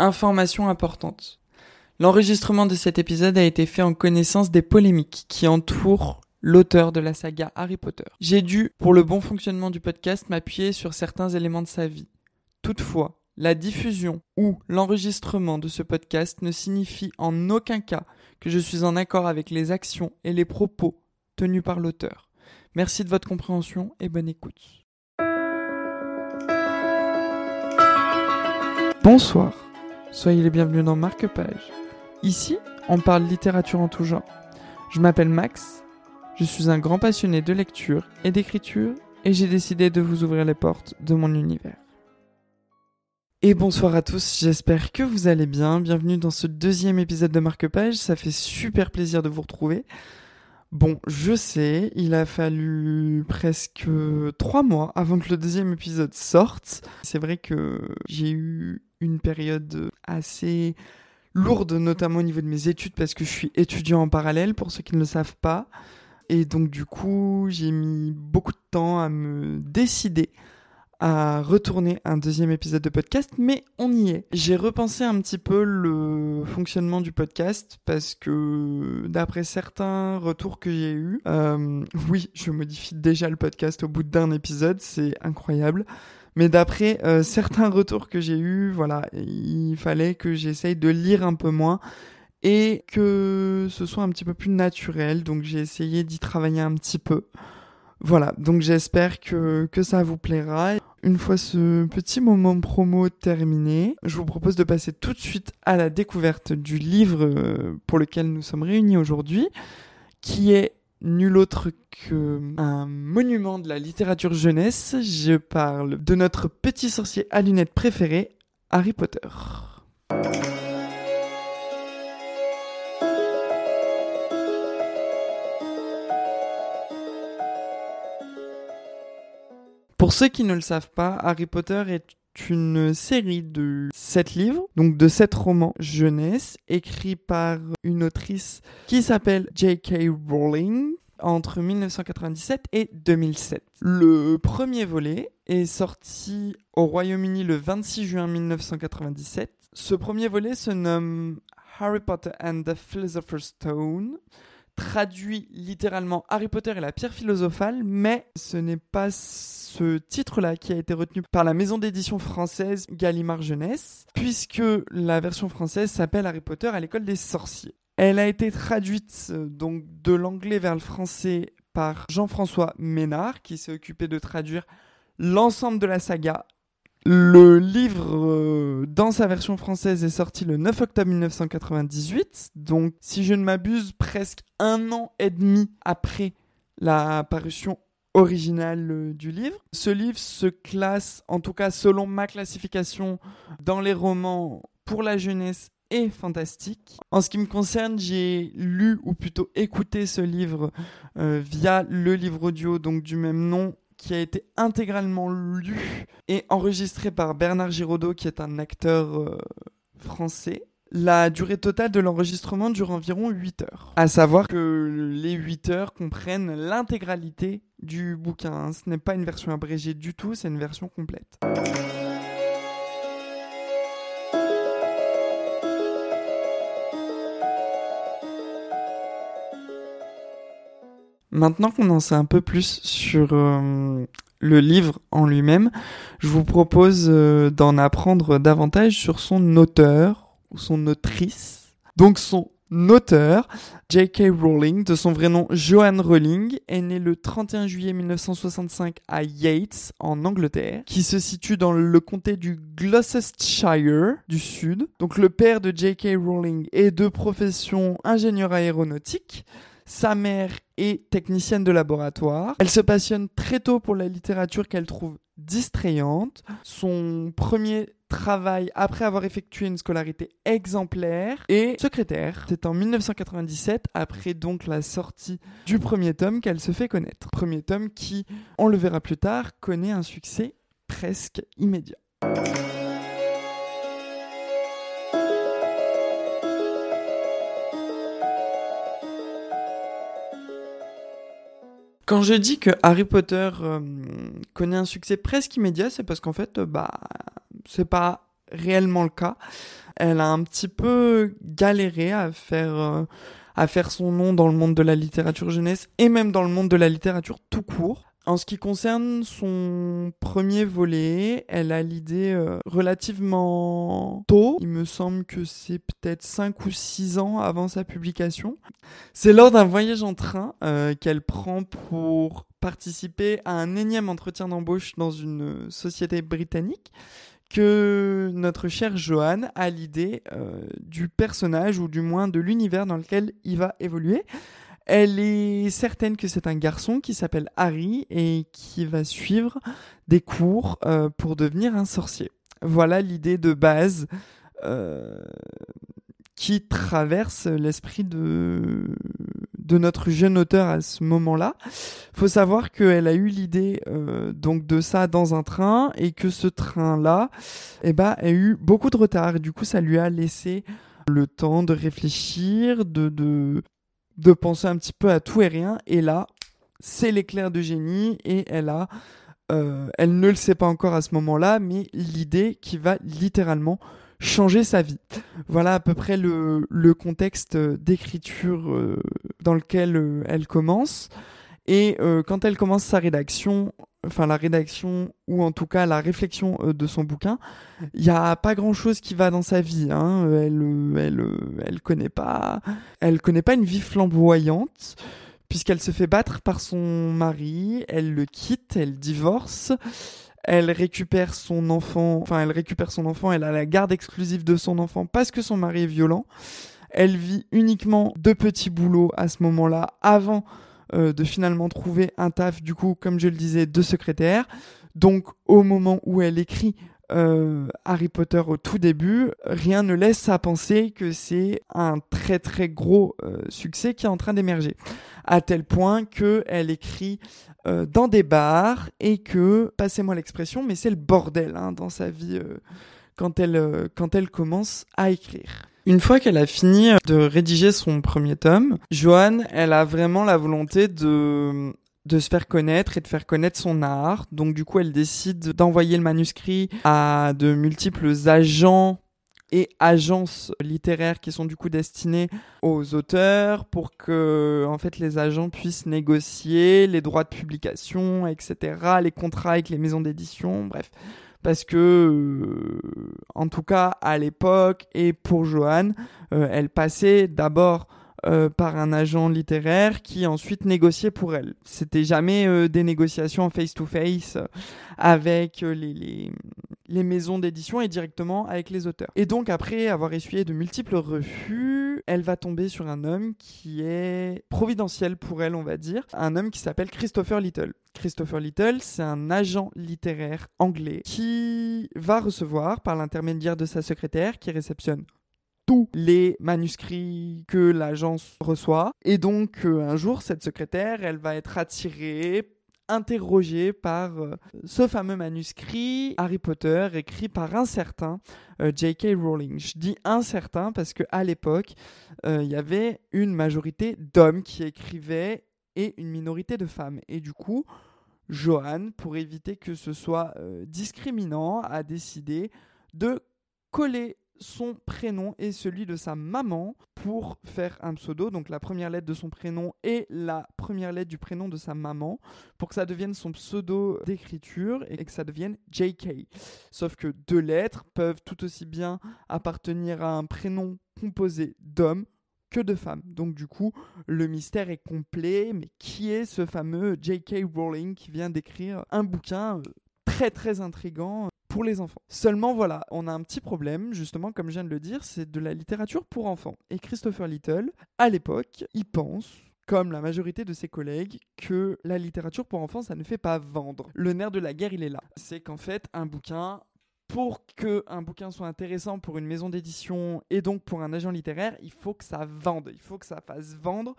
[0.00, 1.40] Information importante.
[1.98, 7.00] L'enregistrement de cet épisode a été fait en connaissance des polémiques qui entourent l'auteur de
[7.00, 8.06] la saga Harry Potter.
[8.18, 12.08] J'ai dû, pour le bon fonctionnement du podcast, m'appuyer sur certains éléments de sa vie.
[12.62, 18.04] Toutefois, la diffusion ou l'enregistrement de ce podcast ne signifie en aucun cas
[18.40, 21.04] que je suis en accord avec les actions et les propos
[21.36, 22.30] tenus par l'auteur.
[22.74, 24.82] Merci de votre compréhension et bonne écoute.
[29.02, 29.69] Bonsoir,
[30.12, 31.72] soyez les bienvenus dans Marque Page.
[32.22, 32.58] Ici,
[32.88, 34.24] on parle littérature en tout genre.
[34.90, 35.80] Je m'appelle Max
[36.40, 38.94] je suis un grand passionné de lecture et d'écriture
[39.26, 41.76] et j'ai décidé de vous ouvrir les portes de mon univers.
[43.42, 45.80] Et bonsoir à tous, j'espère que vous allez bien.
[45.80, 49.84] Bienvenue dans ce deuxième épisode de Marque-Page, ça fait super plaisir de vous retrouver.
[50.72, 53.86] Bon, je sais, il a fallu presque
[54.38, 56.88] trois mois avant que le deuxième épisode sorte.
[57.02, 60.74] C'est vrai que j'ai eu une période assez
[61.34, 64.70] lourde, notamment au niveau de mes études, parce que je suis étudiant en parallèle, pour
[64.70, 65.68] ceux qui ne le savent pas.
[66.28, 70.30] Et donc du coup, j'ai mis beaucoup de temps à me décider
[71.00, 74.26] à retourner un deuxième épisode de podcast, mais on y est.
[74.32, 80.70] J'ai repensé un petit peu le fonctionnement du podcast parce que d'après certains retours que
[80.70, 85.86] j'ai eus, euh, oui, je modifie déjà le podcast au bout d'un épisode, c'est incroyable.
[86.36, 91.26] Mais d'après euh, certains retours que j'ai eus, voilà, il fallait que j'essaye de lire
[91.26, 91.80] un peu moins
[92.42, 95.22] et que ce soit un petit peu plus naturel.
[95.22, 97.24] Donc j'ai essayé d'y travailler un petit peu.
[98.02, 100.72] Voilà, donc j'espère que, ça vous plaira.
[101.02, 105.52] Une fois ce petit moment promo terminé, je vous propose de passer tout de suite
[105.66, 109.48] à la découverte du livre euh, pour lequel nous sommes réunis aujourd'hui,
[110.22, 114.96] qui est nul autre qu'un monument de la littérature jeunesse.
[115.00, 118.36] Je parle de notre petit sorcier à lunettes préféré,
[118.70, 119.28] Harry Potter.
[129.96, 132.16] Pour ceux qui ne le savent pas, Harry Potter est
[132.48, 139.02] une série de sept livres, donc de sept romans jeunesse, écrits par une autrice qui
[139.02, 140.10] s'appelle J.K.
[140.28, 143.62] Rowling entre 1997 et 2007.
[143.80, 149.50] Le premier volet est sorti au Royaume-Uni le 26 juin 1997.
[149.72, 151.40] Ce premier volet se nomme
[151.78, 154.18] Harry Potter and the Philosopher's Stone
[154.76, 160.72] traduit littéralement Harry Potter et la pierre philosophale, mais ce n'est pas ce titre-là qui
[160.72, 166.26] a été retenu par la maison d'édition française Gallimard Jeunesse, puisque la version française s'appelle
[166.26, 167.74] Harry Potter à l'école des sorciers.
[167.96, 173.72] Elle a été traduite donc de l'anglais vers le français par Jean-François Ménard, qui s'est
[173.72, 174.66] occupé de traduire
[175.18, 176.46] l'ensemble de la saga
[177.06, 183.24] le livre, euh, dans sa version française, est sorti le 9 octobre 1998, donc si
[183.24, 186.34] je ne m'abuse, presque un an et demi après
[186.78, 187.78] la parution
[188.14, 189.56] originale euh, du livre.
[189.72, 193.18] Ce livre se classe, en tout cas selon ma classification,
[193.62, 196.98] dans les romans pour la jeunesse et fantastique.
[197.10, 200.70] En ce qui me concerne, j'ai lu ou plutôt écouté ce livre
[201.18, 206.44] euh, via le livre audio donc du même nom qui a été intégralement lu et
[206.48, 209.38] enregistré par Bernard Giraudot, qui est un acteur euh,
[209.98, 210.64] français.
[210.90, 213.92] La durée totale de l'enregistrement dure environ 8 heures.
[213.94, 218.72] À savoir que les 8 heures comprennent l'intégralité du bouquin.
[218.72, 221.38] Ce n'est pas une version abrégée du tout, c'est une version complète.
[231.40, 234.04] Maintenant qu'on en sait un peu plus sur euh,
[234.40, 235.70] le livre en lui-même,
[236.18, 241.72] je vous propose euh, d'en apprendre davantage sur son auteur ou son autrice.
[241.96, 242.50] Donc son
[242.90, 243.48] auteur,
[243.88, 244.24] J.K.
[244.38, 249.94] Rowling, de son vrai nom Joanne Rowling, est né le 31 juillet 1965 à Yates,
[249.98, 254.88] en Angleterre, qui se situe dans le comté du Gloucestershire du Sud.
[254.98, 256.08] Donc le père de J.K.
[256.22, 259.46] Rowling est de profession ingénieur aéronautique.
[259.90, 262.54] Sa mère est technicienne de laboratoire.
[262.60, 266.44] Elle se passionne très tôt pour la littérature qu'elle trouve distrayante.
[266.62, 272.46] Son premier travail après avoir effectué une scolarité exemplaire est secrétaire.
[272.48, 277.28] C'est en 1997, après donc la sortie du premier tome, qu'elle se fait connaître.
[277.32, 278.24] Premier tome qui,
[278.58, 280.54] on le verra plus tard, connaît un succès
[280.86, 281.98] presque immédiat.
[292.10, 293.78] Quand je dis que Harry Potter euh,
[294.52, 296.90] connaît un succès presque immédiat, c'est parce qu'en fait, euh, bah,
[297.68, 299.36] c'est pas réellement le cas.
[299.94, 303.04] Elle a un petit peu galéré à faire euh,
[303.54, 306.48] à faire son nom dans le monde de la littérature jeunesse et même dans le
[306.48, 308.09] monde de la littérature tout court.
[308.30, 314.56] En ce qui concerne son premier volet, elle a l'idée euh, relativement tôt.
[314.60, 318.56] Il me semble que c'est peut-être 5 ou 6 ans avant sa publication.
[319.14, 324.46] C'est lors d'un voyage en train euh, qu'elle prend pour participer à un énième entretien
[324.46, 326.92] d'embauche dans une société britannique
[327.50, 332.96] que notre cher Johan a l'idée euh, du personnage ou du moins de l'univers dans
[332.96, 334.22] lequel il va évoluer.
[334.86, 339.58] Elle est certaine que c'est un garçon qui s'appelle Harry et qui va suivre
[340.08, 342.30] des cours euh, pour devenir un sorcier.
[342.62, 344.06] Voilà l'idée de base
[344.64, 345.22] euh,
[346.34, 348.96] qui traverse l'esprit de,
[349.58, 351.54] de notre jeune auteur à ce moment-là.
[352.12, 356.30] Faut savoir qu'elle a eu l'idée euh, donc de ça dans un train et que
[356.30, 357.30] ce train-là,
[357.82, 359.38] eh ben, a eu beaucoup de retard.
[359.38, 360.64] du coup, ça lui a laissé
[361.08, 363.62] le temps de réfléchir, de, de,
[364.20, 365.78] de penser un petit peu à tout et rien.
[365.86, 366.26] Et là,
[366.78, 368.88] c'est l'éclair de génie et elle a,
[369.50, 373.78] euh, elle ne le sait pas encore à ce moment-là, mais l'idée qui va littéralement
[374.18, 374.98] changer sa vie.
[375.48, 379.02] Voilà à peu près le, contexte d'écriture euh,
[379.42, 381.08] dans lequel euh, elle commence.
[381.66, 383.72] Et quand elle commence sa rédaction,
[384.06, 387.38] enfin la rédaction ou en tout cas la réflexion euh, de son bouquin,
[387.94, 389.88] il n'y a pas grand chose qui va dans sa vie.
[389.90, 390.26] Hein.
[390.26, 392.60] Elle, euh, elle, euh, elle connaît pas,
[393.00, 394.96] elle connaît pas une vie flamboyante
[395.48, 399.72] puisqu'elle se fait battre par son mari, elle le quitte, elle divorce.
[400.42, 404.56] Elle récupère son enfant, enfin elle récupère son enfant, elle a la garde exclusive de
[404.56, 406.24] son enfant parce que son mari est violent.
[406.88, 410.44] Elle vit uniquement de petits boulots à ce moment-là avant
[410.94, 414.46] euh, de finalement trouver un taf, du coup, comme je le disais, de secrétaire.
[414.94, 416.74] Donc, au moment où elle écrit
[417.12, 422.38] euh, Harry Potter au tout début, rien ne laisse à penser que c'est un très
[422.38, 424.76] très gros euh, succès qui est en train d'émerger.
[425.24, 427.18] À tel point que elle écrit
[427.66, 432.40] dans des bars et que, passez-moi l'expression, mais c'est le bordel hein, dans sa vie
[433.16, 435.69] quand, elle, quand elle commence à écrire.
[435.86, 440.36] Une fois qu'elle a fini de rédiger son premier tome, Joanne, elle a vraiment la
[440.36, 441.72] volonté de
[442.06, 444.26] de se faire connaître et de faire connaître son art.
[444.32, 448.98] Donc du coup, elle décide d'envoyer le manuscrit à de multiples agents
[449.52, 452.28] et agences littéraires qui sont du coup destinées
[452.62, 458.78] aux auteurs pour que en fait les agents puissent négocier les droits de publication, etc.,
[459.02, 460.90] les contrats avec les maisons d'édition, bref
[461.42, 462.80] parce que, euh,
[463.34, 465.94] en tout cas à l'époque et pour Joanne,
[466.32, 467.86] euh, elle passait d'abord
[468.26, 471.54] euh, par un agent littéraire qui ensuite négociait pour elle.
[471.64, 474.38] C'était jamais des négociations face-to-face
[474.98, 476.30] avec les, les,
[476.88, 479.10] les, maisons d'édition et directement avec les auteurs.
[479.16, 483.82] Et donc après avoir essuyé de multiples refus, elle va tomber sur un homme qui
[483.82, 487.72] est providentiel pour elle, on va dire, un homme qui s'appelle Christopher Little.
[487.94, 494.38] Christopher Little, c'est un agent littéraire anglais qui va recevoir, par l'intermédiaire de sa secrétaire,
[494.38, 495.04] qui réceptionne
[495.70, 498.90] tous les manuscrits que l'agence reçoit.
[499.04, 502.56] Et donc, euh, un jour, cette secrétaire, elle va être attirée
[502.88, 504.34] interrogée par euh,
[504.64, 508.18] ce fameux manuscrit Harry Potter écrit par un certain
[508.60, 509.14] euh, J.K.
[509.16, 509.60] Rowling.
[509.60, 511.74] Je dis incertain parce que à l'époque,
[512.24, 515.44] il y avait une majorité d'hommes qui écrivaient
[515.76, 516.98] et une minorité de femmes.
[517.06, 517.64] Et du coup,
[518.28, 520.34] Johan, pour éviter que ce soit
[520.66, 522.50] discriminant, a décidé
[522.92, 523.20] de
[523.70, 528.90] coller son prénom et celui de sa maman pour faire un pseudo, donc la première
[528.90, 532.18] lettre de son prénom et la première lettre du prénom de sa maman,
[532.58, 536.26] pour que ça devienne son pseudo d'écriture et que ça devienne JK.
[536.70, 542.04] Sauf que deux lettres peuvent tout aussi bien appartenir à un prénom composé d'homme
[542.50, 543.02] que de femmes.
[543.04, 543.72] Donc du coup,
[544.06, 547.44] le mystère est complet, mais qui est ce fameux J.K.
[547.54, 549.62] Rowling qui vient d'écrire un bouquin euh,
[550.04, 552.00] très très intrigant pour les enfants.
[552.08, 555.30] Seulement voilà, on a un petit problème, justement comme je viens de le dire, c'est
[555.30, 556.56] de la littérature pour enfants.
[556.70, 561.96] Et Christopher Little, à l'époque, il pense comme la majorité de ses collègues, que la
[561.96, 563.88] littérature pour enfants, ça ne fait pas vendre.
[563.94, 565.00] Le nerf de la guerre, il est là.
[565.16, 566.60] C'est qu'en fait, un bouquin,
[567.12, 571.56] pour qu'un bouquin soit intéressant pour une maison d'édition et donc pour un agent littéraire,
[571.60, 573.96] il faut que ça vende, il faut que ça fasse vendre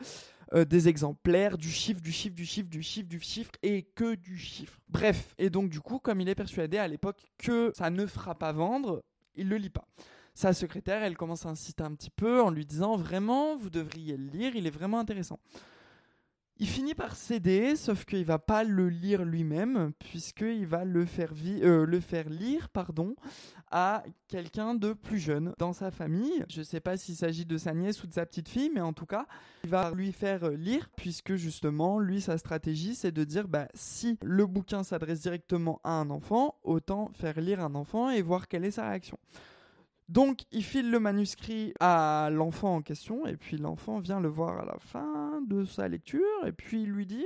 [0.53, 4.15] euh, des exemplaires, du chiffre, du chiffre, du chiffre, du chiffre, du chiffre et que
[4.15, 4.79] du chiffre.
[4.87, 8.33] Bref, et donc du coup, comme il est persuadé à l'époque que ça ne fera
[8.35, 9.03] pas vendre,
[9.35, 9.87] il le lit pas.
[10.33, 14.15] Sa secrétaire, elle commence à insister un petit peu en lui disant vraiment, vous devriez
[14.15, 15.39] le lire, il est vraiment intéressant.
[16.61, 21.33] Il finit par céder, sauf qu'il va pas le lire lui-même, puisqu'il va le faire,
[21.63, 21.99] euh,
[22.29, 23.15] lire pardon,
[23.71, 26.45] à quelqu'un de plus jeune dans sa famille.
[26.49, 28.79] Je ne sais pas s'il s'agit de sa nièce ou de sa petite fille, mais
[28.79, 29.25] en tout cas,
[29.63, 34.19] il va lui faire lire, puisque justement, lui, sa stratégie, c'est de dire, bah, si
[34.21, 38.65] le bouquin s'adresse directement à un enfant, autant faire lire un enfant et voir quelle
[38.65, 39.17] est sa réaction.
[40.11, 44.59] Donc, il file le manuscrit à l'enfant en question, et puis l'enfant vient le voir
[44.59, 47.23] à la fin de sa lecture, et puis il lui dit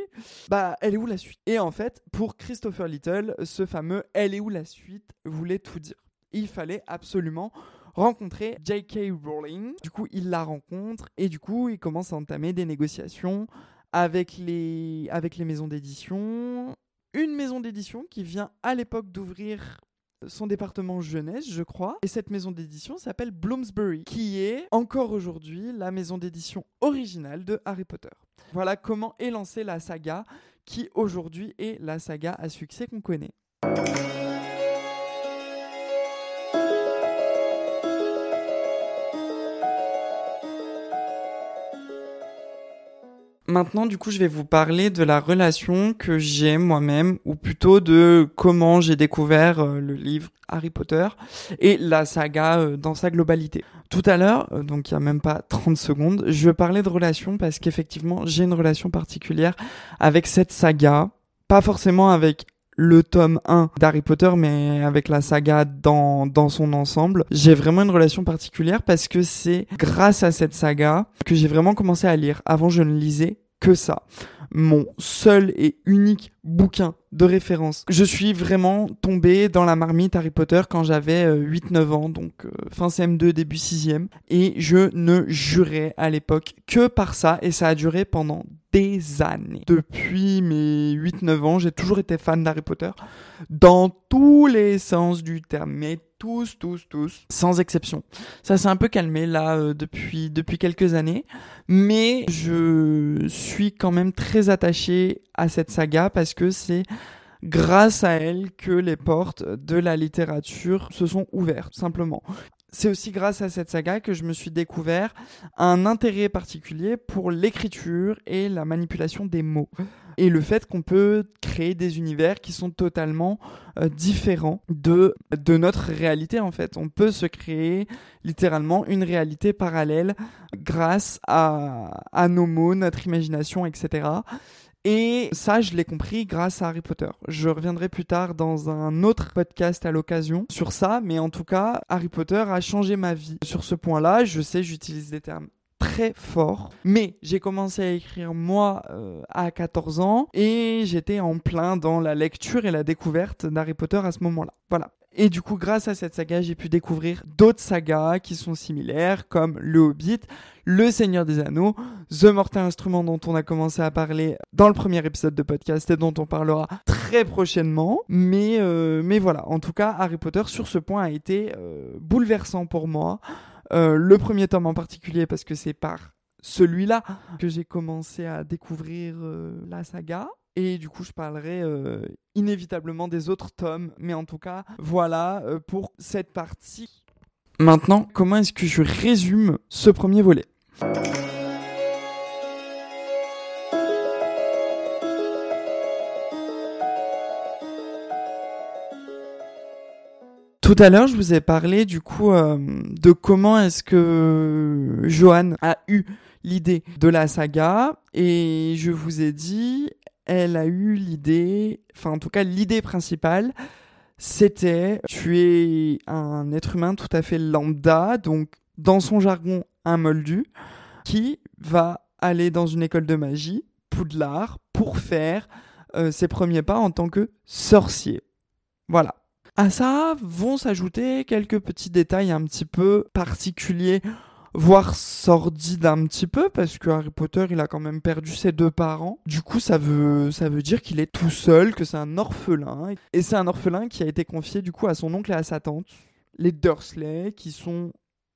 [0.50, 1.39] Bah, elle est où la suite?
[1.48, 5.15] Et en fait, pour Christopher Little, ce fameux Elle est où la suite?
[5.25, 5.96] voulait tout dire.
[6.32, 7.51] Il fallait absolument
[7.96, 9.12] rencontrer J.K.
[9.24, 9.74] Rowling.
[9.82, 13.48] Du coup, il la rencontre, et du coup, il commence à entamer des négociations
[13.94, 16.75] avec les, avec les maisons d'édition.
[17.15, 19.80] Une maison d'édition qui vient à l'époque d'ouvrir
[20.27, 21.98] son département jeunesse, je crois.
[22.01, 27.60] Et cette maison d'édition s'appelle Bloomsbury, qui est encore aujourd'hui la maison d'édition originale de
[27.65, 28.10] Harry Potter.
[28.53, 30.25] Voilà comment est lancée la saga,
[30.65, 33.34] qui aujourd'hui est la saga à succès qu'on connaît.
[43.55, 47.79] Maintenant, du coup, je vais vous parler de la relation que j'ai moi-même, ou plutôt
[47.79, 51.07] de comment j'ai découvert euh, le livre Harry Potter
[51.59, 53.63] et la saga euh, dans sa globalité.
[53.89, 56.89] Tout à l'heure, euh, donc il n'y a même pas 30 secondes, je parlais de
[56.89, 59.55] relation parce qu'effectivement, j'ai une relation particulière
[60.01, 61.12] avec cette saga.
[61.47, 66.74] Pas forcément avec le tome 1 d'Harry Potter, mais avec la saga dans, dans son
[66.74, 67.24] ensemble.
[67.31, 71.74] J'ai vraiment une relation particulière parce que c'est grâce à cette saga que j'ai vraiment
[71.74, 72.41] commencé à lire.
[72.45, 74.03] Avant, je ne lisais que ça.
[74.51, 77.83] Mon seul et unique bouquin de référence.
[77.89, 82.45] Je suis vraiment tombé dans la marmite Harry Potter quand j'avais 8-9 euh, ans, donc
[82.45, 87.51] euh, fin CM2, début 6e, et je ne jurais à l'époque que par ça, et
[87.51, 88.43] ça a duré pendant
[88.75, 89.62] des années.
[89.67, 92.91] Depuis mes 8-9 ans, j'ai toujours été fan d'Harry Potter,
[93.50, 98.03] dans tous les sens du terme, mais tous, tous, tous, sans exception.
[98.44, 101.24] Ça s'est un peu calmé là euh, depuis, depuis quelques années,
[101.70, 106.84] mais je suis quand même très attaché à cette saga parce que c'est
[107.46, 112.24] grâce à elle que les portes de la littérature se sont ouvertes, simplement.
[112.72, 115.13] C'est aussi grâce à cette saga que je me suis découvert
[115.57, 119.69] un intérêt particulier pour l'écriture et la manipulation des mots
[120.17, 123.39] et le fait qu'on peut créer des univers qui sont totalement
[123.79, 126.77] euh, différents de, de notre réalité en fait.
[126.77, 127.88] On peut se créer
[128.24, 130.15] littéralement une réalité parallèle
[130.55, 134.07] grâce à, à nos mots, notre imagination, etc.
[134.88, 137.10] Et ça, je l'ai compris grâce à Harry Potter.
[137.27, 141.44] Je reviendrai plus tard dans un autre podcast à l'occasion sur ça, mais en tout
[141.44, 143.39] cas, Harry Potter a changé ma vie.
[143.44, 145.48] Sur ce point-là, je sais, j'utilise des termes
[145.79, 146.72] très fort.
[146.84, 152.00] Mais j'ai commencé à écrire moi euh, à 14 ans et j'étais en plein dans
[152.00, 154.53] la lecture et la découverte d'Harry Potter à ce moment-là.
[154.70, 154.91] Voilà.
[155.17, 159.29] Et du coup, grâce à cette saga, j'ai pu découvrir d'autres sagas qui sont similaires,
[159.29, 160.20] comme Le Hobbit,
[160.65, 161.74] Le Seigneur des Anneaux,
[162.10, 165.89] The Mortal Instrument dont on a commencé à parler dans le premier épisode de podcast
[165.89, 168.01] et dont on parlera très prochainement.
[168.10, 171.94] Mais, euh, mais voilà, en tout cas, Harry Potter sur ce point a été euh,
[172.01, 173.22] bouleversant pour moi.
[173.74, 177.03] Euh, le premier tome en particulier parce que c'est par celui-là
[177.39, 180.27] que j'ai commencé à découvrir euh, la saga.
[180.55, 182.01] Et du coup, je parlerai euh,
[182.34, 183.91] inévitablement des autres tomes.
[183.98, 187.03] Mais en tout cas, voilà pour cette partie.
[187.60, 190.45] Maintenant, comment est-ce que je résume ce premier volet?
[200.65, 205.51] Tout à l'heure, je vous ai parlé du coup euh, de comment est-ce que Johan
[205.62, 206.05] a eu
[206.43, 209.91] l'idée de la saga et je vous ai dit,
[210.25, 213.53] elle a eu l'idée, enfin en tout cas l'idée principale,
[214.17, 219.98] c'était tu es un être humain tout à fait lambda, donc dans son jargon un
[219.98, 220.48] moldu,
[221.03, 225.48] qui va aller dans une école de magie, Poudlard, pour faire
[225.95, 228.24] euh, ses premiers pas en tant que sorcier.
[228.89, 229.13] Voilà.
[229.57, 234.01] À ça vont s'ajouter quelques petits détails un petit peu particuliers,
[234.53, 238.51] voire sordides un petit peu, parce que Harry Potter, il a quand même perdu ses
[238.51, 239.19] deux parents.
[239.25, 242.95] Du coup, ça veut, ça veut dire qu'il est tout seul, que c'est un orphelin.
[243.13, 245.43] Et c'est un orphelin qui a été confié du coup à son oncle et à
[245.43, 245.88] sa tante,
[246.38, 247.93] les Dursley, qui sont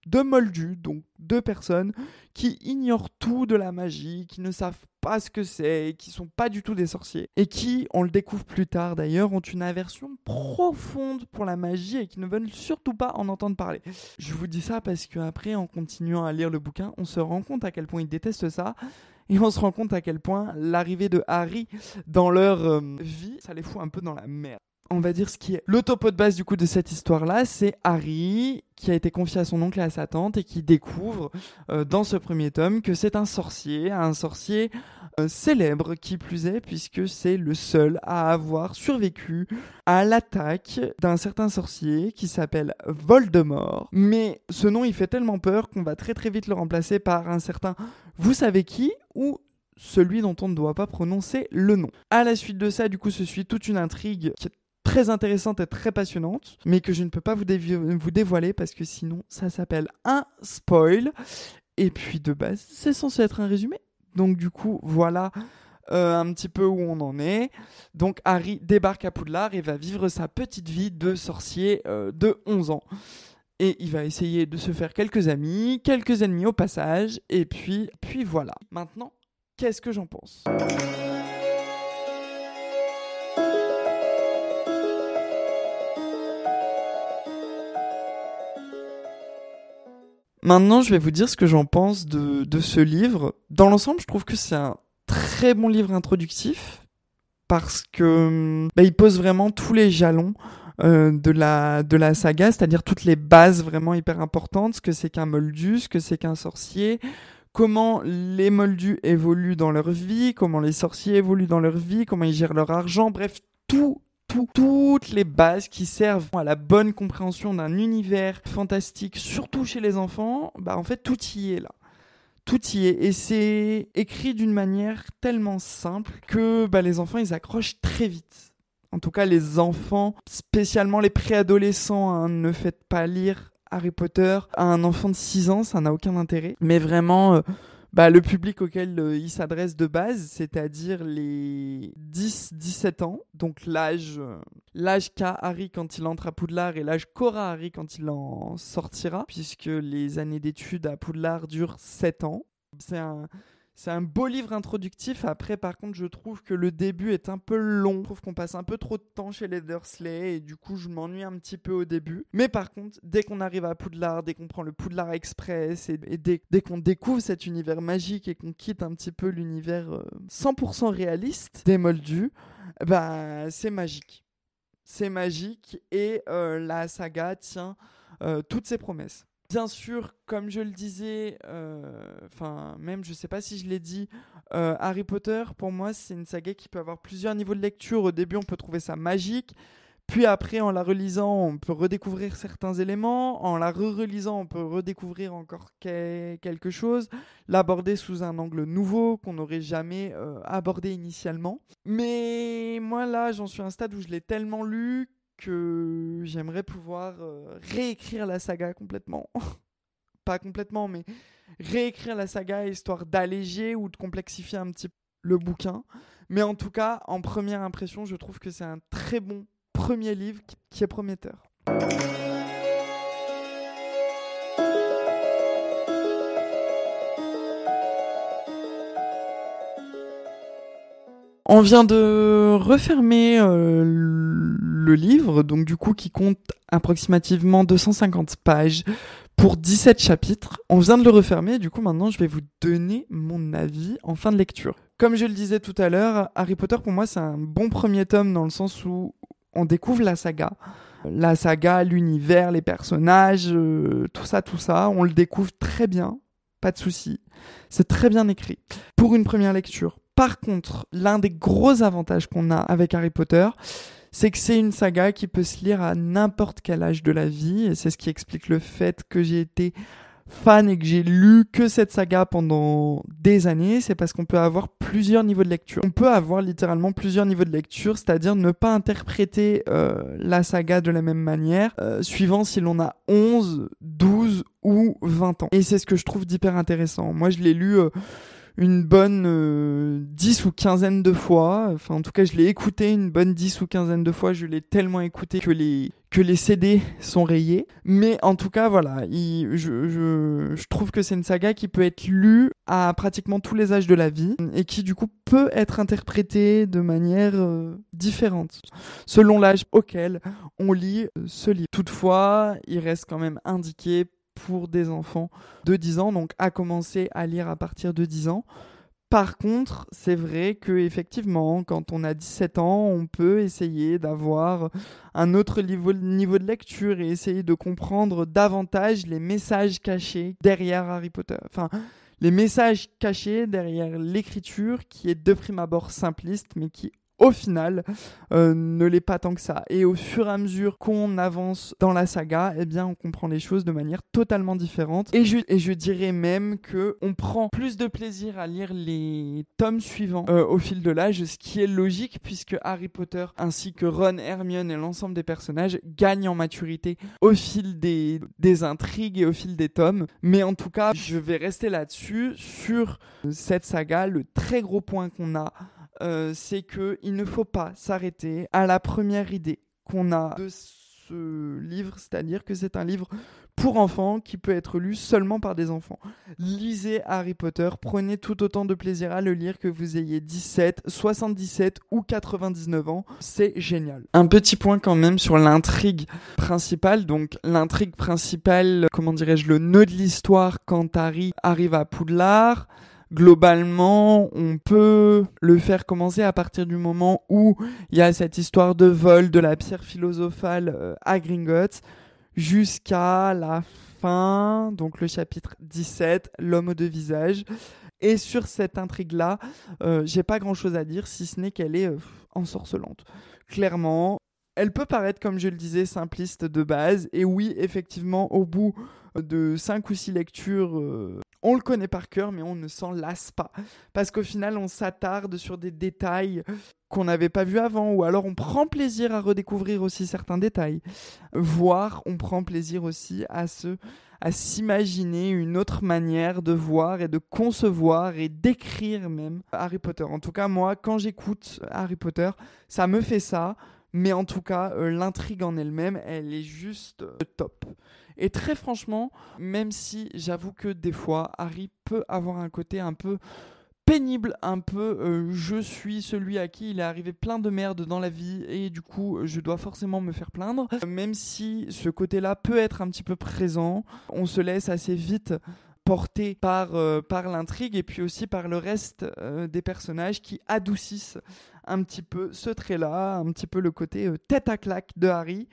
[0.10, 1.94] deux moldus, donc deux personnes
[2.34, 6.28] qui ignorent tout de la magie, qui ne savent pas ce que c'est, qui sont
[6.28, 9.62] pas du tout des sorciers, et qui, on le découvre plus tard d'ailleurs, ont une
[9.62, 13.82] aversion profonde pour la magie et qui ne veulent surtout pas en entendre parler.
[14.18, 17.42] Je vous dis ça parce qu'après, en continuant à lire le bouquin, on se rend
[17.42, 18.76] compte à quel point ils détestent ça
[19.30, 21.68] Et on se rend compte à quel point l'arrivée de Harry
[22.08, 24.60] dans leur euh, vie, ça les fout un peu dans la merde
[24.90, 27.46] on va dire ce qui est le topo de base du coup de cette histoire-là,
[27.46, 30.64] c'est Harry qui a été confié à son oncle et à sa tante et qui
[30.64, 31.32] découvre
[31.70, 34.72] euh, dans ce premier tome que c'est un sorcier, un sorcier
[35.20, 39.48] euh, célèbre qui plus est puisque c'est le seul à avoir survécu
[39.86, 43.90] à l'attaque d'un certain sorcier qui s'appelle Voldemort.
[43.92, 47.30] Mais ce nom il fait tellement peur qu'on va très très vite le remplacer par
[47.30, 47.76] un certain
[48.18, 49.40] vous savez qui ou
[49.80, 51.90] celui dont on ne doit pas prononcer le nom.
[52.10, 54.50] À la suite de ça, du coup, se suit toute une intrigue qui
[54.84, 58.84] très intéressante et très passionnante, mais que je ne peux pas vous, dévoiler parce que
[58.84, 61.12] sinon ça s'appelle un spoil.
[61.78, 63.80] Et puis de base, c'est censé être un résumé.
[64.16, 65.32] Donc du coup, voilà
[65.92, 67.52] euh, un petit peu où on en est.
[67.94, 72.42] Donc Harry débarque à Poudlard et va vivre sa petite vie de sorcier euh, de
[72.46, 72.84] 11 ans.
[73.60, 77.90] Et il va essayer de se faire quelques amis, quelques ennemis au passage, et puis,
[78.00, 78.54] puis voilà.
[78.72, 79.12] Maintenant,
[79.58, 80.46] qu'est-ce que j'en pense?
[90.42, 93.36] Maintenant, je vais vous dire ce que j'en pense de, de ce livre.
[93.50, 96.82] Dans l'ensemble, je trouve que c'est un très bon livre introductif
[97.48, 100.34] parce que bah, il pose vraiment tous les jalons
[100.82, 104.94] euh, de la de la saga, c'est-à-dire toutes les bases vraiment hyper importantes, ce que
[104.94, 107.02] c'est qu'un moldu, ce que c'est qu'un sorcier,
[107.52, 112.24] comment les moldus évoluent dans leur vie, comment les sorciers évoluent dans leur vie, comment
[112.24, 117.54] ils gèrent leur argent, bref, tout toutes les bases qui servent à la bonne compréhension
[117.54, 121.72] d'un univers fantastique, surtout chez les enfants, bah en fait tout y est là.
[122.46, 127.34] Tout y est et c'est écrit d'une manière tellement simple que bah, les enfants ils
[127.34, 128.54] accrochent très vite.
[128.92, 134.40] En tout cas les enfants, spécialement les préadolescents, hein, ne faites pas lire Harry Potter
[134.56, 136.56] à un enfant de 6 ans, ça n'a aucun intérêt.
[136.60, 137.42] Mais vraiment, euh,
[137.92, 144.20] bah, le public auquel euh, il s'adresse de base, c'est-à-dire les 10-17 ans, donc l'âge
[144.20, 144.38] euh,
[144.76, 148.58] l'âge qu'a Harry quand il entre à Poudlard et l'âge qu'aura Harry quand il en
[148.58, 152.46] sortira, puisque les années d'études à Poudlard durent 7 ans.
[152.78, 153.28] C'est un,
[153.80, 155.24] c'est un beau livre introductif.
[155.24, 158.00] Après, par contre, je trouve que le début est un peu long.
[158.00, 160.76] Je trouve qu'on passe un peu trop de temps chez les Dursley et du coup,
[160.76, 162.26] je m'ennuie un petit peu au début.
[162.34, 165.98] Mais par contre, dès qu'on arrive à Poudlard, dès qu'on prend le Poudlard Express et,
[166.18, 170.90] dès, qu'on découvre cet univers magique et qu'on quitte un petit peu l'univers 100% euh,
[170.90, 172.34] réaliste des Moldus,
[172.86, 174.26] bah, c'est magique.
[174.84, 177.78] C'est magique et euh, la saga tient
[178.24, 179.26] euh, toutes ses promesses.
[179.50, 183.80] Bien sûr, comme je le disais, euh, enfin, même je sais pas si je l'ai
[183.80, 184.08] dit,
[184.54, 188.04] euh, Harry Potter, pour moi, c'est une saga qui peut avoir plusieurs niveaux de lecture.
[188.04, 189.56] Au début, on peut trouver ça magique.
[190.06, 193.44] Puis après, en la relisant, on peut redécouvrir certains éléments.
[193.44, 197.10] En la re-relisant, on peut redécouvrir encore quelque chose,
[197.48, 201.60] l'aborder sous un angle nouveau qu'on n'aurait jamais euh, abordé initialement.
[201.86, 206.64] Mais moi, là, j'en suis à un stade où je l'ai tellement lu que j'aimerais
[206.64, 209.30] pouvoir euh, réécrire la saga complètement.
[210.26, 211.06] Pas complètement, mais
[211.60, 215.84] réécrire la saga histoire d'alléger ou de complexifier un petit peu le bouquin.
[216.30, 220.16] Mais en tout cas, en première impression, je trouve que c'est un très bon premier
[220.16, 221.44] livre qui est prometteur.
[231.52, 236.40] On vient de refermer euh, le livre, donc du coup qui compte
[236.72, 238.84] approximativement 250 pages
[239.36, 240.60] pour 17 chapitres.
[240.70, 244.16] On vient de le refermer, du coup maintenant je vais vous donner mon avis en
[244.16, 244.76] fin de lecture.
[244.98, 248.06] Comme je le disais tout à l'heure, Harry Potter pour moi c'est un bon premier
[248.06, 249.14] tome dans le sens où
[249.54, 250.52] on découvre la saga.
[251.06, 256.20] La saga, l'univers, les personnages, euh, tout ça, tout ça, on le découvre très bien,
[256.60, 257.22] pas de souci.
[257.70, 258.60] C'est très bien écrit.
[258.98, 263.48] Pour une première lecture, par contre, l'un des gros avantages qu'on a avec Harry Potter,
[264.12, 267.28] c'est que c'est une saga qui peut se lire à n'importe quel âge de la
[267.28, 269.74] vie, et c'est ce qui explique le fait que j'ai été
[270.30, 274.38] fan et que j'ai lu que cette saga pendant des années, c'est parce qu'on peut
[274.38, 275.82] avoir plusieurs niveaux de lecture.
[275.84, 280.82] On peut avoir littéralement plusieurs niveaux de lecture, c'est-à-dire ne pas interpréter euh, la saga
[280.82, 285.48] de la même manière, euh, suivant si l'on a 11, 12 ou 20 ans.
[285.52, 287.12] Et c'est ce que je trouve d'hyper intéressant.
[287.12, 287.78] Moi, je l'ai lu...
[287.78, 287.90] Euh,
[288.60, 291.70] une bonne euh, dix ou quinzaine de fois.
[291.74, 294.34] Enfin, en tout cas, je l'ai écouté une bonne dix ou quinzaine de fois.
[294.34, 297.68] Je l'ai tellement écouté que les, que les CD sont rayés.
[297.86, 301.84] Mais en tout cas, voilà, je, je, je, trouve que c'est une saga qui peut
[301.84, 305.50] être lue à pratiquement tous les âges de la vie et qui, du coup, peut
[305.54, 308.60] être interprétée de manière euh, différente
[309.06, 310.20] selon l'âge auquel
[310.60, 311.68] on lit euh, ce livre.
[311.72, 314.06] Toutefois, il reste quand même indiqué
[314.46, 315.30] pour des enfants
[315.66, 318.46] de 10 ans, donc à commencer à lire à partir de 10 ans.
[319.10, 324.70] Par contre, c'est vrai que effectivement, quand on a 17 ans, on peut essayer d'avoir
[325.16, 330.84] un autre niveau, niveau de lecture et essayer de comprendre davantage les messages cachés derrière
[330.84, 331.38] Harry Potter.
[331.46, 331.70] Enfin,
[332.22, 337.84] les messages cachés derrière l'écriture qui est de prime abord simpliste, mais qui au final,
[338.34, 339.64] euh, ne l'est pas tant que ça.
[339.70, 343.28] Et au fur et à mesure qu'on avance dans la saga, eh bien, on comprend
[343.28, 345.14] les choses de manière totalement différente.
[345.14, 350.26] Et je, dirais même que on prend plus de plaisir à lire les tomes suivants
[350.30, 354.18] euh, au fil de l'âge, ce qui est logique puisque Harry Potter ainsi que Ron,
[354.18, 359.56] Hermione et l'ensemble des personnages gagnent en maturité au fil des intrigues et au fil
[359.56, 360.08] des tomes.
[360.22, 363.00] Mais en tout cas, je vais rester là-dessus sur
[363.32, 364.08] cette saga.
[364.08, 365.54] Le très gros point qu'on a
[366.02, 371.60] euh, c'est qu'il ne faut pas s'arrêter à la première idée qu'on a de ce
[371.60, 373.08] livre, c'est-à-dire que c'est un livre
[373.56, 376.00] pour enfants qui peut être lu seulement par des enfants.
[376.38, 380.84] Lisez Harry Potter, prenez tout autant de plaisir à le lire que vous ayez 17,
[380.88, 384.04] 77 ou 99 ans, c'est génial.
[384.14, 386.08] Un petit point quand même sur l'intrigue
[386.38, 392.68] principale, donc l'intrigue principale, comment dirais-je, le nœud de l'histoire quand Harry arrive à Poudlard,
[393.14, 397.56] globalement, on peut le faire commencer à partir du moment où
[397.92, 401.82] il y a cette histoire de vol de la pierre philosophale euh, à Gringotts
[402.36, 403.64] jusqu'à la
[404.00, 407.44] fin, donc le chapitre 17, l'homme aux deux visages.
[408.02, 409.40] Et sur cette intrigue-là,
[409.84, 411.98] euh, j'ai pas grand-chose à dire si ce n'est qu'elle est euh,
[412.34, 413.04] ensorcelante.
[413.48, 414.20] Clairement,
[414.56, 417.10] elle peut paraître, comme je le disais, simpliste de base.
[417.12, 418.74] Et oui, effectivement, au bout
[419.16, 420.82] de 5 ou 6 lectures,
[421.42, 423.52] on le connaît par cœur, mais on ne s'en lasse pas.
[423.94, 426.44] Parce qu'au final, on s'attarde sur des détails
[426.90, 430.82] qu'on n'avait pas vus avant, ou alors on prend plaisir à redécouvrir aussi certains détails.
[431.34, 433.78] Voire, on prend plaisir aussi à se
[434.22, 440.04] à s'imaginer une autre manière de voir et de concevoir et d'écrire même Harry Potter.
[440.04, 442.30] En tout cas, moi, quand j'écoute Harry Potter,
[442.68, 443.56] ça me fait ça.
[443.92, 447.66] Mais en tout cas, euh, l'intrigue en elle-même, elle est juste euh, top.
[448.20, 452.94] Et très franchement, même si j'avoue que des fois, Harry peut avoir un côté un
[452.94, 453.18] peu
[453.86, 457.86] pénible, un peu euh, je suis celui à qui il est arrivé plein de merde
[457.86, 460.68] dans la vie et du coup je dois forcément me faire plaindre.
[460.86, 465.34] Même si ce côté-là peut être un petit peu présent, on se laisse assez vite
[465.86, 471.18] porter par, euh, l'intrigue et puis aussi par le reste euh, des personnages qui adoucissent
[471.70, 475.08] un petit peu ce trait-là, un petit peu le côté euh, tête à claque de
[475.08, 475.48] Harry.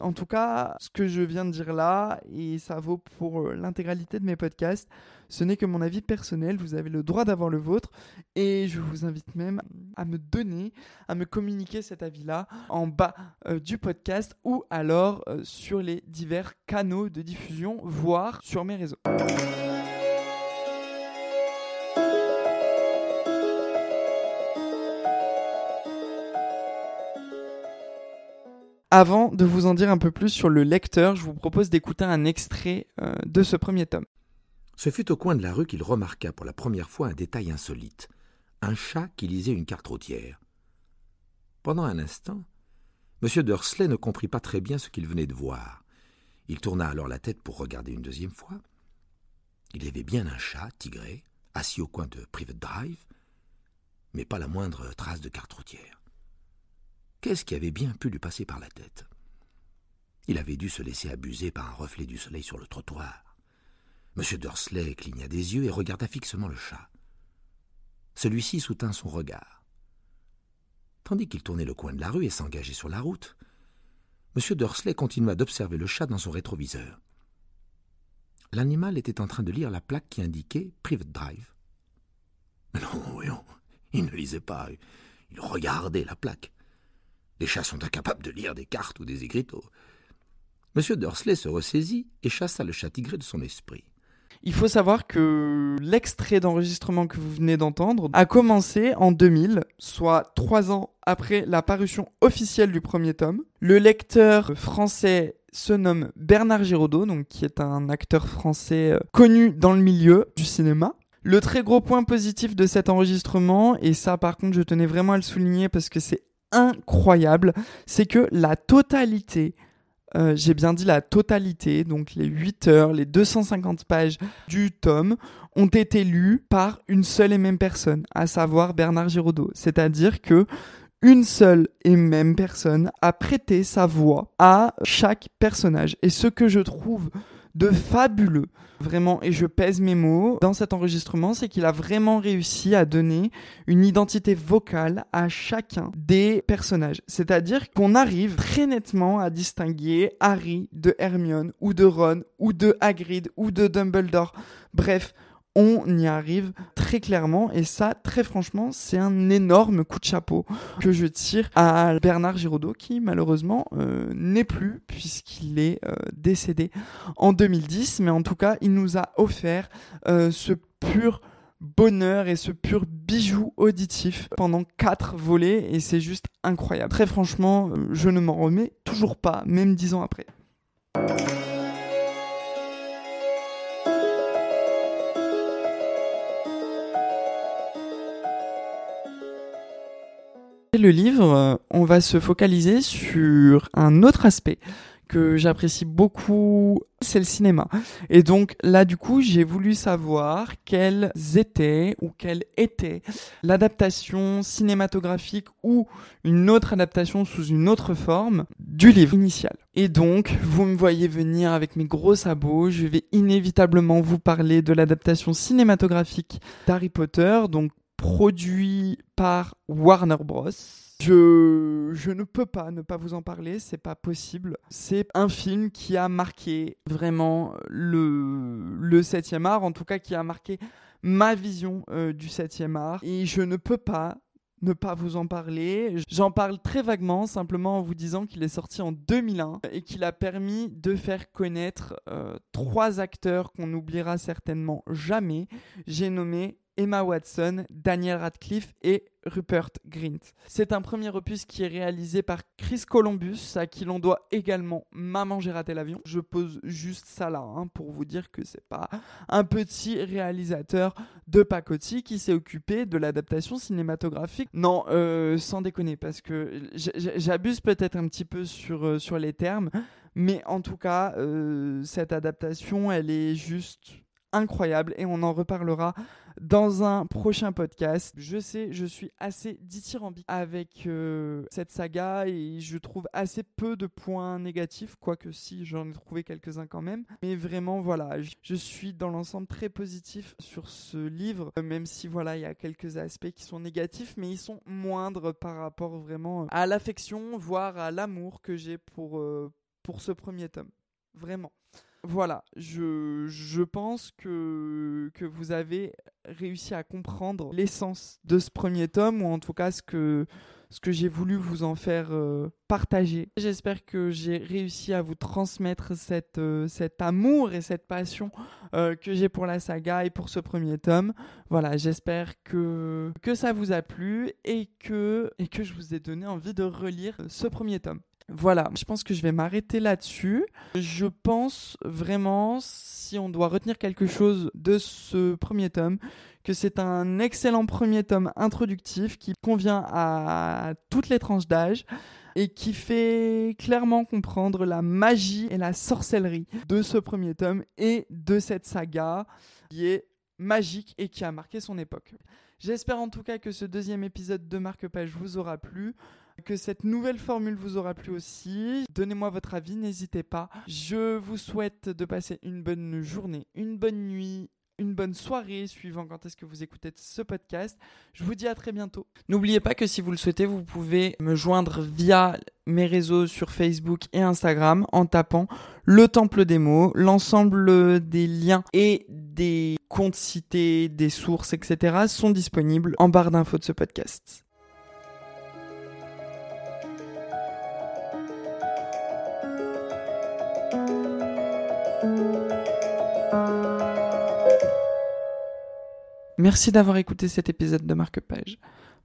[0.00, 3.54] En tout cas, ce que je viens de dire là, et ça vaut pour euh,
[3.54, 4.88] l'intégralité de mes podcasts,
[5.28, 7.90] ce n'est que mon avis personnel, vous avez le droit d'avoir le vôtre,
[8.34, 9.62] et je vous invite même
[9.96, 10.72] à me donner,
[11.08, 13.14] à me communiquer cet avis-là en bas
[13.46, 18.98] euh, du podcast ou alors sur les divers canaux de diffusion, voire sur mes réseaux.
[28.94, 32.04] Avant de vous en dire un peu plus sur le lecteur, je vous propose d'écouter
[32.04, 34.04] un extrait euh, de ce premier tome.
[34.76, 37.50] Ce fut au coin de la rue qu'il remarqua pour la première fois un détail
[37.50, 38.10] insolite
[38.60, 40.38] un chat qui lisait une carte routière.
[41.62, 42.44] Pendant un instant,
[43.22, 43.42] M.
[43.42, 45.86] Dursley ne comprit pas très bien ce qu'il venait de voir.
[46.48, 48.60] Il tourna alors la tête pour regarder une deuxième fois.
[49.72, 51.24] Il y avait bien un chat tigré,
[51.54, 53.02] assis au coin de Private Drive,
[54.12, 56.01] mais pas la moindre trace de carte routière.
[57.22, 59.06] Qu'est-ce qui avait bien pu lui passer par la tête?
[60.26, 63.36] Il avait dû se laisser abuser par un reflet du soleil sur le trottoir.
[64.16, 64.24] M.
[64.38, 66.90] Dursley cligna des yeux et regarda fixement le chat.
[68.16, 69.62] Celui-ci soutint son regard.
[71.04, 73.36] Tandis qu'il tournait le coin de la rue et s'engageait sur la route,
[74.34, 74.56] M.
[74.56, 77.00] Dursley continua d'observer le chat dans son rétroviseur.
[78.50, 81.54] L'animal était en train de lire la plaque qui indiquait Private Drive.
[82.74, 83.44] Non, voyons,
[83.92, 84.68] il ne lisait pas,
[85.30, 86.52] il regardait la plaque.
[87.40, 89.64] Les chats sont incapables de lire des cartes ou des écriteaux.
[90.76, 90.96] M.
[90.96, 93.84] Dursley se ressaisit et chassa le chat tigré de son esprit.
[94.44, 100.32] Il faut savoir que l'extrait d'enregistrement que vous venez d'entendre a commencé en 2000, soit
[100.34, 103.42] trois ans après la parution officielle du premier tome.
[103.60, 109.52] Le lecteur français se nomme Bernard Giraudot, donc qui est un acteur français euh, connu
[109.52, 110.94] dans le milieu du cinéma.
[111.22, 115.12] Le très gros point positif de cet enregistrement, et ça par contre je tenais vraiment
[115.12, 117.52] à le souligner parce que c'est incroyable,
[117.86, 119.54] c'est que la totalité,
[120.16, 125.16] euh, j'ai bien dit la totalité, donc les 8 heures, les 250 pages du tome,
[125.56, 129.50] ont été lues par une seule et même personne, à savoir Bernard Giraudot.
[129.54, 130.46] C'est-à-dire que
[131.02, 135.96] une seule et même personne a prêté sa voix à chaque personnage.
[136.00, 137.10] Et ce que je trouve
[137.54, 138.46] de fabuleux.
[138.80, 142.84] Vraiment, et je pèse mes mots dans cet enregistrement, c'est qu'il a vraiment réussi à
[142.84, 143.30] donner
[143.68, 147.00] une identité vocale à chacun des personnages.
[147.06, 152.76] C'est-à-dire qu'on arrive très nettement à distinguer Harry de Hermione, ou de Ron, ou de
[152.80, 154.32] Hagrid, ou de Dumbledore.
[154.74, 155.14] Bref,
[155.54, 160.46] on y arrive très clairement et ça très franchement c'est un énorme coup de chapeau
[160.80, 166.70] que je tire à Bernard Giraudot qui malheureusement euh, n'est plus puisqu'il est euh, décédé
[167.16, 169.68] en 2010 mais en tout cas il nous a offert
[170.08, 171.20] euh, ce pur
[171.60, 176.90] bonheur et ce pur bijou auditif pendant quatre volets et c'est juste incroyable.
[176.90, 180.26] Très franchement, je ne m'en remets toujours pas, même dix ans après.
[190.74, 194.58] Le livre, on va se focaliser sur un autre aspect
[195.06, 197.68] que j'apprécie beaucoup, c'est le cinéma.
[198.08, 203.02] Et donc là, du coup, j'ai voulu savoir quelles étaient ou quelle était
[203.42, 205.88] l'adaptation cinématographique ou
[206.24, 209.58] une autre adaptation sous une autre forme du livre initial.
[209.74, 214.62] Et donc, vous me voyez venir avec mes gros sabots, je vais inévitablement vous parler
[214.62, 217.72] de l'adaptation cinématographique d'Harry Potter, donc
[218.02, 220.50] produit par Warner Bros.
[221.00, 224.56] Je, ne peux pas ne pas vous en parler, c'est pas possible.
[224.70, 230.16] C'est un film qui a marqué vraiment le, le 7 art, en tout cas qui
[230.16, 230.58] a marqué
[231.02, 233.00] ma vision euh, du 7 art.
[233.04, 234.18] Et je ne peux pas
[234.62, 235.96] ne pas vous en parler.
[236.08, 240.04] J'en parle très vaguement, simplement en vous disant qu'il est sorti en 2001 et qu'il
[240.04, 245.48] a permis de faire connaître euh, trois acteurs qu'on n'oubliera certainement jamais.
[245.86, 250.18] J'ai nommé Emma Watson, Daniel Radcliffe et Rupert Grint.
[250.46, 254.86] C'est un premier opus qui est réalisé par Chris Columbus, à qui l'on doit également
[254.92, 256.00] Maman j'ai raté l'avion.
[256.04, 258.88] Je pose juste ça là hein, pour vous dire que c'est pas
[259.28, 260.94] un petit réalisateur
[261.28, 264.48] de pacotille qui s'est occupé de l'adaptation cinématographique.
[264.52, 269.32] Non, euh, sans déconner, parce que j'abuse peut-être un petit peu sur, euh, sur les
[269.32, 269.70] termes,
[270.14, 274.01] mais en tout cas, euh, cette adaptation, elle est juste
[274.32, 275.94] incroyable et on en reparlera
[276.40, 278.14] dans un prochain podcast.
[278.16, 283.76] Je sais, je suis assez dithyrambique avec euh, cette saga et je trouve assez peu
[283.76, 287.04] de points négatifs, quoique si j'en ai trouvé quelques-uns quand même.
[287.22, 292.36] Mais vraiment, voilà, je suis dans l'ensemble très positif sur ce livre, même si voilà,
[292.36, 296.46] il y a quelques aspects qui sont négatifs, mais ils sont moindres par rapport vraiment
[296.50, 300.70] à l'affection, voire à l'amour que j'ai pour, euh, pour ce premier tome.
[301.14, 301.52] Vraiment.
[302.04, 305.92] Voilà, je, je pense que, que vous avez
[306.24, 310.26] réussi à comprendre l'essence de ce premier tome, ou en tout cas ce que,
[310.68, 313.30] ce que j'ai voulu vous en faire euh, partager.
[313.36, 318.32] J'espère que j'ai réussi à vous transmettre cette, euh, cet amour et cette passion
[318.74, 321.12] euh, que j'ai pour la saga et pour ce premier tome.
[321.50, 326.00] Voilà, j'espère que, que ça vous a plu et que, et que je vous ai
[326.00, 328.00] donné envie de relire ce premier tome.
[328.28, 330.44] Voilà, je pense que je vais m'arrêter là-dessus.
[330.74, 335.98] Je pense vraiment, si on doit retenir quelque chose de ce premier tome,
[336.44, 341.84] que c'est un excellent premier tome introductif qui convient à toutes les tranches d'âge
[342.34, 348.06] et qui fait clairement comprendre la magie et la sorcellerie de ce premier tome et
[348.10, 349.26] de cette saga
[349.70, 350.06] qui est
[350.38, 352.14] magique et qui a marqué son époque.
[352.58, 355.94] J'espère en tout cas que ce deuxième épisode de Marque-Page vous aura plu
[356.44, 358.84] que cette nouvelle formule vous aura plu aussi.
[358.94, 360.48] Donnez-moi votre avis, n'hésitez pas.
[360.66, 366.06] Je vous souhaite de passer une bonne journée, une bonne nuit, une bonne soirée suivant
[366.06, 367.78] quand est-ce que vous écoutez ce podcast.
[368.12, 369.06] Je vous dis à très bientôt.
[369.28, 373.50] N'oubliez pas que si vous le souhaitez, vous pouvez me joindre via mes réseaux sur
[373.50, 375.46] Facebook et Instagram en tapant
[375.84, 382.06] le temple des mots, l'ensemble des liens et des comptes cités, des sources, etc.
[382.08, 384.44] sont disponibles en barre d'infos de ce podcast.
[396.42, 398.58] Merci d'avoir écouté cet épisode de Marque-Page.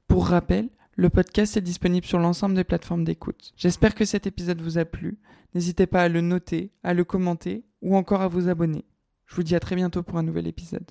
[0.07, 3.53] Pour rappel, le podcast est disponible sur l'ensemble des plateformes d'écoute.
[3.55, 5.19] J'espère que cet épisode vous a plu.
[5.53, 8.85] N'hésitez pas à le noter, à le commenter ou encore à vous abonner.
[9.27, 10.89] Je vous dis à très bientôt pour un nouvel épisode.